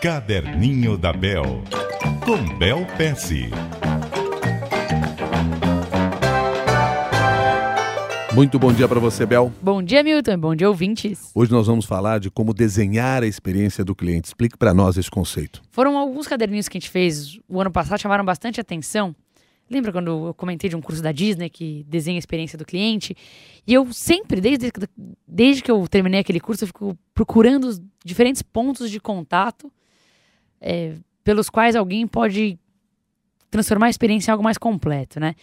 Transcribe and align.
Caderninho 0.00 0.96
da 0.96 1.12
Bel, 1.12 1.62
com 2.24 2.56
Bel 2.56 2.86
Pesce. 2.96 3.50
Muito 8.34 8.58
bom 8.58 8.72
dia 8.72 8.88
para 8.88 8.98
você, 8.98 9.26
Bel. 9.26 9.52
Bom 9.60 9.82
dia, 9.82 10.02
Milton. 10.02 10.38
Bom 10.38 10.56
dia, 10.56 10.70
ouvintes. 10.70 11.30
Hoje 11.34 11.52
nós 11.52 11.66
vamos 11.66 11.84
falar 11.84 12.18
de 12.18 12.30
como 12.30 12.54
desenhar 12.54 13.22
a 13.22 13.26
experiência 13.26 13.84
do 13.84 13.94
cliente. 13.94 14.28
Explique 14.28 14.56
para 14.56 14.72
nós 14.72 14.96
esse 14.96 15.10
conceito. 15.10 15.60
Foram 15.70 15.98
alguns 15.98 16.26
caderninhos 16.26 16.66
que 16.66 16.78
a 16.78 16.80
gente 16.80 16.88
fez 16.88 17.38
o 17.46 17.60
ano 17.60 17.70
passado, 17.70 18.00
chamaram 18.00 18.24
bastante 18.24 18.58
atenção. 18.58 19.14
Lembra 19.70 19.92
quando 19.92 20.28
eu 20.28 20.34
comentei 20.34 20.70
de 20.70 20.76
um 20.76 20.80
curso 20.80 21.02
da 21.02 21.12
Disney 21.12 21.50
que 21.50 21.84
desenha 21.86 22.16
a 22.16 22.20
experiência 22.20 22.56
do 22.56 22.64
cliente? 22.64 23.14
E 23.66 23.74
eu 23.74 23.92
sempre, 23.92 24.40
desde, 24.40 24.72
desde 25.28 25.62
que 25.62 25.70
eu 25.70 25.86
terminei 25.86 26.20
aquele 26.20 26.40
curso, 26.40 26.64
eu 26.64 26.68
fico 26.68 26.96
procurando 27.12 27.64
os 27.64 27.78
diferentes 28.02 28.40
pontos 28.40 28.90
de 28.90 28.98
contato 28.98 29.70
é, 30.60 30.96
pelos 31.24 31.48
quais 31.48 31.74
alguém 31.74 32.06
pode 32.06 32.58
transformar 33.50 33.86
a 33.86 33.90
experiência 33.90 34.30
em 34.30 34.32
algo 34.32 34.44
mais 34.44 34.58
completo, 34.58 35.18
né? 35.18 35.34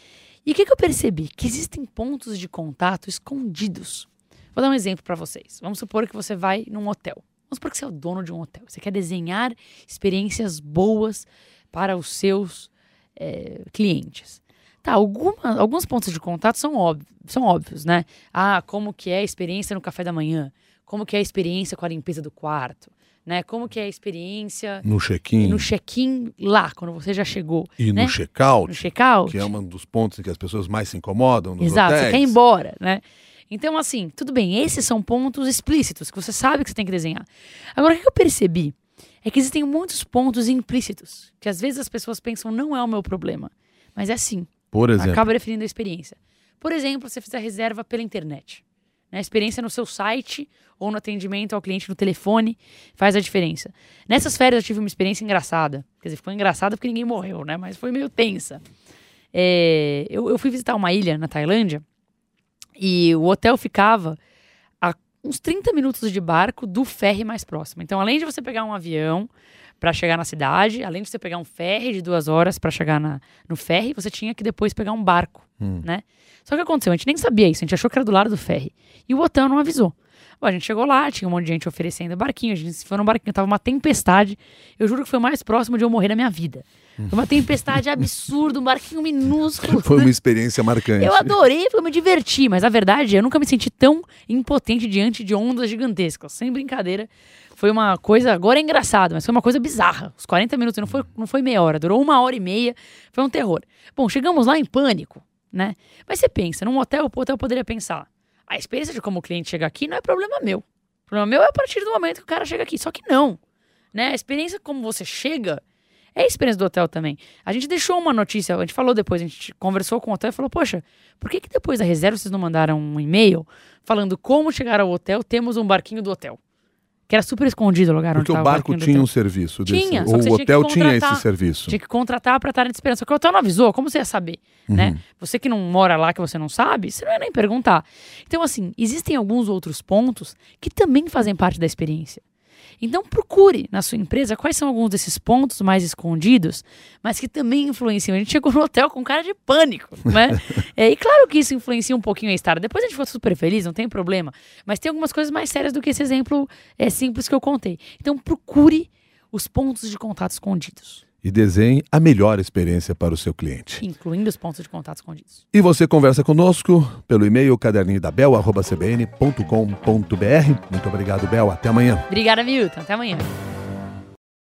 E 0.45 0.51
o 0.51 0.55
que, 0.55 0.65
que 0.65 0.71
eu 0.71 0.77
percebi? 0.77 1.27
Que 1.27 1.45
existem 1.45 1.85
pontos 1.85 2.39
de 2.39 2.47
contato 2.47 3.09
escondidos. 3.09 4.07
Vou 4.55 4.61
dar 4.61 4.69
um 4.69 4.73
exemplo 4.73 5.03
para 5.03 5.15
vocês. 5.15 5.59
Vamos 5.61 5.77
supor 5.77 6.07
que 6.07 6.15
você 6.15 6.35
vai 6.35 6.65
num 6.69 6.87
hotel. 6.87 7.21
Vamos 7.49 7.57
supor 7.57 7.71
que 7.71 7.77
você 7.77 7.85
é 7.85 7.87
o 7.87 7.91
dono 7.91 8.23
de 8.23 8.31
um 8.31 8.41
hotel. 8.41 8.63
Você 8.67 8.79
quer 8.79 8.91
desenhar 8.91 9.53
experiências 9.87 10.59
boas 10.59 11.25
para 11.71 11.97
os 11.97 12.09
seus 12.13 12.71
é, 13.15 13.63
clientes. 13.73 14.41
Tá, 14.81 14.93
alguma, 14.93 15.35
alguns 15.59 15.85
pontos 15.85 16.13
de 16.13 16.19
contato 16.19 16.57
são, 16.57 16.75
óbvios, 16.75 17.09
são 17.25 17.43
óbvios, 17.43 17.83
né? 17.83 18.05
Ah, 18.33 18.63
como 18.65 18.93
que 18.93 19.09
é 19.09 19.19
a 19.19 19.23
experiência 19.23 19.73
no 19.73 19.81
café 19.81 20.03
da 20.03 20.13
manhã? 20.13 20.51
Como 20.87 21.05
que 21.05 21.15
é 21.15 21.19
a 21.19 21.21
experiência 21.21 21.77
com 21.77 21.85
a 21.85 21.89
limpeza 21.89 22.21
do 22.21 22.31
quarto? 22.31 22.89
né? 23.25 23.43
Como 23.43 23.67
que 23.67 23.77
é 23.77 23.83
a 23.83 23.87
experiência 23.89 24.81
no 24.85 24.97
check-in, 25.01 25.47
no 25.47 25.59
check-in 25.59 26.33
lá 26.39 26.71
quando 26.73 26.93
você 26.93 27.13
já 27.13 27.25
chegou 27.25 27.67
e 27.77 27.91
né? 27.91 28.03
no 28.03 28.09
check-out, 28.09 28.69
no 28.69 28.73
check-out, 28.73 29.29
que 29.29 29.37
é 29.37 29.43
um 29.43 29.61
dos 29.61 29.83
pontos 29.83 30.17
em 30.17 30.23
que 30.23 30.29
as 30.29 30.37
pessoas 30.37 30.65
mais 30.65 30.87
se 30.87 30.95
incomodam 30.95 31.53
nos 31.53 31.65
Exato, 31.65 31.93
hotéis. 31.93 32.05
você 32.05 32.11
quer 32.11 32.19
ir 32.21 32.23
embora, 32.23 32.73
né? 32.79 33.01
Então 33.51 33.77
assim, 33.77 34.09
tudo 34.15 34.31
bem, 34.31 34.59
esses 34.59 34.85
são 34.85 35.03
pontos 35.03 35.45
explícitos 35.45 36.09
que 36.09 36.15
você 36.15 36.31
sabe 36.31 36.63
que 36.63 36.69
você 36.69 36.73
tem 36.73 36.85
que 36.85 36.91
desenhar. 36.91 37.25
Agora 37.75 37.95
o 37.95 37.99
que 37.99 38.07
eu 38.07 38.13
percebi 38.13 38.73
é 39.25 39.29
que 39.29 39.39
existem 39.39 39.65
muitos 39.65 40.05
pontos 40.05 40.47
implícitos 40.47 41.33
que 41.37 41.49
às 41.49 41.59
vezes 41.59 41.79
as 41.81 41.89
pessoas 41.89 42.21
pensam 42.21 42.49
não 42.49 42.73
é 42.73 42.81
o 42.81 42.87
meu 42.87 43.03
problema, 43.03 43.51
mas 43.93 44.09
é 44.09 44.15
sim. 44.15 44.47
Por 44.71 44.89
exemplo, 44.89 45.11
acaba 45.11 45.33
definindo 45.33 45.63
a 45.63 45.65
experiência. 45.65 46.15
Por 46.57 46.71
exemplo, 46.71 47.09
você 47.09 47.19
fizer 47.19 47.39
reserva 47.39 47.83
pela 47.83 48.01
internet. 48.01 48.63
Né? 49.11 49.17
A 49.19 49.21
experiência 49.21 49.61
no 49.61 49.69
seu 49.69 49.85
site 49.85 50.49
ou 50.79 50.91
no 50.91 50.97
atendimento 50.97 51.53
ao 51.53 51.61
cliente 51.61 51.89
no 51.89 51.95
telefone 51.95 52.57
faz 52.93 53.15
a 53.15 53.19
diferença. 53.19 53.73
Nessas 54.07 54.37
férias 54.37 54.63
eu 54.63 54.67
tive 54.67 54.79
uma 54.79 54.87
experiência 54.87 55.23
engraçada. 55.23 55.85
Quer 56.01 56.09
dizer, 56.09 56.21
foi 56.21 56.33
engraçada 56.33 56.77
porque 56.77 56.87
ninguém 56.87 57.05
morreu, 57.05 57.43
né? 57.43 57.57
Mas 57.57 57.77
foi 57.77 57.91
meio 57.91 58.09
tensa. 58.09 58.61
É, 59.33 60.05
eu, 60.09 60.29
eu 60.29 60.37
fui 60.37 60.49
visitar 60.49 60.75
uma 60.75 60.93
ilha 60.93 61.17
na 61.17 61.27
Tailândia 61.27 61.81
e 62.75 63.15
o 63.15 63.23
hotel 63.23 63.57
ficava 63.57 64.17
uns 65.27 65.39
30 65.39 65.73
minutos 65.73 66.11
de 66.11 66.21
barco 66.21 66.65
do 66.65 66.83
ferry 66.85 67.23
mais 67.23 67.43
próximo. 67.43 67.81
Então, 67.83 67.99
além 67.99 68.17
de 68.19 68.25
você 68.25 68.41
pegar 68.41 68.63
um 68.63 68.73
avião 68.73 69.29
para 69.79 69.93
chegar 69.93 70.17
na 70.17 70.23
cidade, 70.25 70.83
além 70.83 71.03
de 71.03 71.09
você 71.09 71.19
pegar 71.19 71.37
um 71.37 71.43
ferry 71.43 71.93
de 71.93 72.01
duas 72.01 72.27
horas 72.27 72.57
para 72.57 72.71
chegar 72.71 72.99
na, 72.99 73.19
no 73.47 73.55
ferry, 73.55 73.93
você 73.93 74.09
tinha 74.09 74.33
que 74.33 74.43
depois 74.43 74.73
pegar 74.73 74.91
um 74.91 75.03
barco, 75.03 75.45
Hum. 75.59 75.81
né? 75.83 76.01
Só 76.43 76.55
que 76.55 76.61
aconteceu, 76.61 76.93
a 76.93 76.95
gente 76.95 77.07
nem 77.07 77.17
sabia 77.17 77.47
isso, 77.49 77.59
a 77.59 77.65
gente 77.65 77.73
achou 77.73 77.89
que 77.89 77.97
era 77.97 78.05
do 78.05 78.11
lado 78.11 78.29
do 78.29 78.37
ferry. 78.37 78.73
E 79.09 79.13
o 79.13 79.19
hotel 79.19 79.49
não 79.49 79.57
avisou. 79.59 79.93
Bom, 80.39 80.47
a 80.47 80.51
gente 80.51 80.65
chegou 80.65 80.85
lá, 80.85 81.09
tinha 81.11 81.27
um 81.27 81.31
monte 81.31 81.45
de 81.45 81.53
gente 81.53 81.67
oferecendo 81.67 82.15
barquinho, 82.15 82.53
a 82.53 82.55
gente 82.55 82.73
se 82.73 82.85
foi 82.85 82.97
no 82.97 83.03
barquinho, 83.03 83.33
tava 83.33 83.47
uma 83.47 83.57
tempestade. 83.57 84.37
Eu 84.77 84.87
juro 84.87 85.03
que 85.03 85.09
foi 85.09 85.17
o 85.17 85.21
mais 85.21 85.41
próximo 85.41 85.77
de 85.77 85.83
eu 85.83 85.89
morrer 85.89 86.09
na 86.09 86.15
minha 86.15 86.29
vida. 86.29 86.63
Foi 86.95 87.19
uma 87.19 87.27
tempestade 87.27 87.89
absurda, 87.89 88.59
um 88.59 88.63
barquinho 88.63 89.01
minúsculo. 89.01 89.81
foi 89.83 89.97
uma 89.97 90.09
experiência 90.09 90.63
marcante. 90.63 91.05
Eu 91.05 91.15
adorei, 91.15 91.63
porque 91.65 91.77
eu 91.77 91.83
me 91.83 91.91
diverti, 91.91 92.49
mas 92.49 92.63
a 92.63 92.69
verdade 92.69 93.15
é 93.15 93.19
eu 93.19 93.23
nunca 93.23 93.37
me 93.37 93.45
senti 93.45 93.69
tão 93.69 94.01
impotente 94.27 94.87
diante 94.87 95.23
de 95.23 95.35
ondas 95.35 95.69
gigantescas. 95.69 96.33
Sem 96.33 96.51
brincadeira. 96.51 97.07
Foi 97.55 97.71
uma 97.71 97.97
coisa, 97.97 98.33
agora 98.33 98.59
é 98.59 98.61
engraçado, 98.61 99.13
mas 99.13 99.25
foi 99.25 99.31
uma 99.31 99.41
coisa 99.41 99.59
bizarra. 99.59 100.13
Os 100.15 100.27
40 100.27 100.57
minutos, 100.57 100.77
não 100.77 100.85
foi, 100.85 101.03
não 101.17 101.25
foi 101.25 101.41
meia 101.41 101.61
hora, 101.61 101.79
durou 101.79 101.99
uma 101.99 102.21
hora 102.21 102.35
e 102.35 102.39
meia, 102.39 102.75
foi 103.11 103.23
um 103.23 103.29
terror. 103.29 103.61
Bom, 103.95 104.07
chegamos 104.07 104.45
lá 104.45 104.59
em 104.59 104.65
pânico, 104.65 105.23
né? 105.51 105.73
Mas 106.07 106.19
você 106.19 106.29
pensa, 106.29 106.65
num 106.65 106.77
hotel, 106.77 107.09
o 107.11 107.19
hotel 107.19 107.35
poderia 107.35 107.65
pensar, 107.65 108.07
a 108.47 108.57
experiência 108.57 108.93
de 108.93 109.01
como 109.01 109.19
o 109.19 109.21
cliente 109.21 109.49
chega 109.49 109.65
aqui 109.65 109.87
não 109.87 109.97
é 109.97 110.01
problema 110.01 110.39
meu. 110.41 110.59
O 110.59 111.05
problema 111.05 111.27
meu 111.27 111.41
é 111.43 111.47
a 111.47 111.51
partir 111.51 111.81
do 111.81 111.91
momento 111.91 112.17
que 112.17 112.23
o 112.23 112.27
cara 112.27 112.45
chega 112.45 112.63
aqui. 112.63 112.77
Só 112.77 112.91
que 112.91 113.01
não, 113.07 113.37
né? 113.93 114.07
A 114.07 114.15
experiência 114.15 114.59
como 114.59 114.81
você 114.81 115.03
chega 115.03 115.61
é 116.15 116.23
a 116.23 116.25
experiência 116.25 116.57
do 116.57 116.65
hotel 116.65 116.87
também. 116.87 117.17
A 117.45 117.53
gente 117.53 117.67
deixou 117.67 117.97
uma 117.97 118.11
notícia, 118.11 118.55
a 118.55 118.59
gente 118.61 118.73
falou 118.73 118.93
depois, 118.93 119.21
a 119.21 119.25
gente 119.25 119.53
conversou 119.55 120.01
com 120.01 120.11
o 120.11 120.13
hotel 120.13 120.29
e 120.29 120.33
falou: 120.33 120.49
Poxa, 120.49 120.83
por 121.19 121.29
que, 121.29 121.39
que 121.39 121.49
depois 121.49 121.79
da 121.79 121.85
reserva 121.85 122.17
vocês 122.17 122.31
não 122.31 122.39
mandaram 122.39 122.79
um 122.79 122.99
e-mail 122.99 123.45
falando 123.83 124.17
como 124.17 124.51
chegar 124.51 124.79
ao 124.79 124.89
hotel? 124.89 125.23
Temos 125.23 125.57
um 125.57 125.65
barquinho 125.65 126.01
do 126.01 126.09
hotel. 126.09 126.39
Que 127.07 127.15
era 127.15 127.23
super 127.23 127.47
escondido 127.47 127.93
o 127.93 127.95
lugar 127.95 128.15
Porque 128.15 128.31
onde 128.31 128.41
o 128.41 128.43
barco 128.43 128.75
tinha 128.75 129.01
um 129.01 129.07
serviço 129.07 129.63
desse. 129.63 129.87
Tinha, 129.87 130.03
Ou 130.05 130.15
o 130.15 130.33
hotel 130.33 130.63
tinha 130.65 130.95
esse 130.95 131.15
serviço. 131.15 131.69
Tinha 131.69 131.79
que 131.79 131.87
contratar 131.87 132.37
para 132.39 132.49
estar 132.49 132.65
de 132.65 132.71
esperança. 132.71 132.99
Só 132.99 133.05
que 133.05 133.13
o 133.13 133.15
hotel 133.15 133.31
não 133.31 133.39
avisou, 133.39 133.71
como 133.71 133.89
você 133.89 133.99
ia 133.99 134.05
saber? 134.05 134.39
Né? 134.67 134.89
Uhum. 134.89 134.97
Você 135.21 135.39
que 135.39 135.47
não 135.47 135.57
mora 135.57 135.95
lá, 135.95 136.11
que 136.11 136.19
você 136.19 136.37
não 136.37 136.49
sabe, 136.49 136.91
você 136.91 137.05
não 137.05 137.13
ia 137.13 137.19
nem 137.19 137.31
perguntar. 137.31 137.85
Então, 138.25 138.41
assim, 138.43 138.73
existem 138.77 139.15
alguns 139.15 139.47
outros 139.47 139.81
pontos 139.81 140.35
que 140.59 140.69
também 140.69 141.07
fazem 141.07 141.33
parte 141.33 141.57
da 141.57 141.65
experiência. 141.65 142.21
Então, 142.81 143.03
procure 143.03 143.67
na 143.71 143.81
sua 143.81 143.97
empresa 143.97 144.35
quais 144.35 144.55
são 144.55 144.67
alguns 144.67 144.89
desses 144.89 145.17
pontos 145.17 145.61
mais 145.61 145.83
escondidos, 145.83 146.63
mas 147.01 147.19
que 147.19 147.27
também 147.27 147.67
influenciam. 147.67 148.15
A 148.15 148.19
gente 148.19 148.31
chegou 148.31 148.51
no 148.51 148.61
hotel 148.61 148.89
com 148.89 149.03
cara 149.03 149.23
de 149.23 149.33
pânico, 149.33 149.89
né? 150.05 150.29
é, 150.77 150.89
e 150.89 150.95
claro 150.95 151.27
que 151.27 151.39
isso 151.39 151.53
influencia 151.53 151.95
um 151.95 152.01
pouquinho 152.01 152.31
a 152.31 152.35
estar. 152.35 152.59
Depois 152.59 152.83
a 152.83 152.87
gente 152.87 152.93
ficou 152.93 153.05
super 153.05 153.35
feliz, 153.35 153.65
não 153.65 153.73
tem 153.73 153.89
problema. 153.89 154.31
Mas 154.65 154.79
tem 154.79 154.89
algumas 154.89 155.11
coisas 155.11 155.31
mais 155.31 155.49
sérias 155.49 155.73
do 155.73 155.81
que 155.81 155.89
esse 155.89 156.03
exemplo 156.03 156.47
é, 156.77 156.89
simples 156.89 157.27
que 157.27 157.33
eu 157.33 157.41
contei. 157.41 157.79
Então, 157.99 158.17
procure 158.17 158.89
os 159.31 159.47
pontos 159.47 159.89
de 159.89 159.97
contato 159.97 160.31
escondidos 160.31 161.06
E 161.23 161.31
desenhe 161.31 161.83
a 161.91 161.99
melhor 161.99 162.39
experiência 162.39 162.95
para 162.95 163.13
o 163.13 163.17
seu 163.17 163.33
cliente. 163.33 163.85
incluindo 163.85 164.29
os 164.29 164.37
pontos 164.37 164.61
de 164.61 164.69
contato 164.69 164.97
escondidos. 164.97 165.45
E 165.53 165.59
você 165.59 165.87
conversa 165.87 166.23
conosco 166.23 166.89
pelo 167.07 167.25
e-mail 167.25 167.57
caderninho 167.57 167.99
da. 167.99 168.11
Muito 170.71 170.89
obrigado, 170.89 171.27
Bel. 171.27 171.51
Até 171.51 171.69
amanhã. 171.69 172.03
Obrigada, 172.07 172.43
Milton. 172.43 172.79
Até 172.79 172.93
amanhã. 172.93 173.17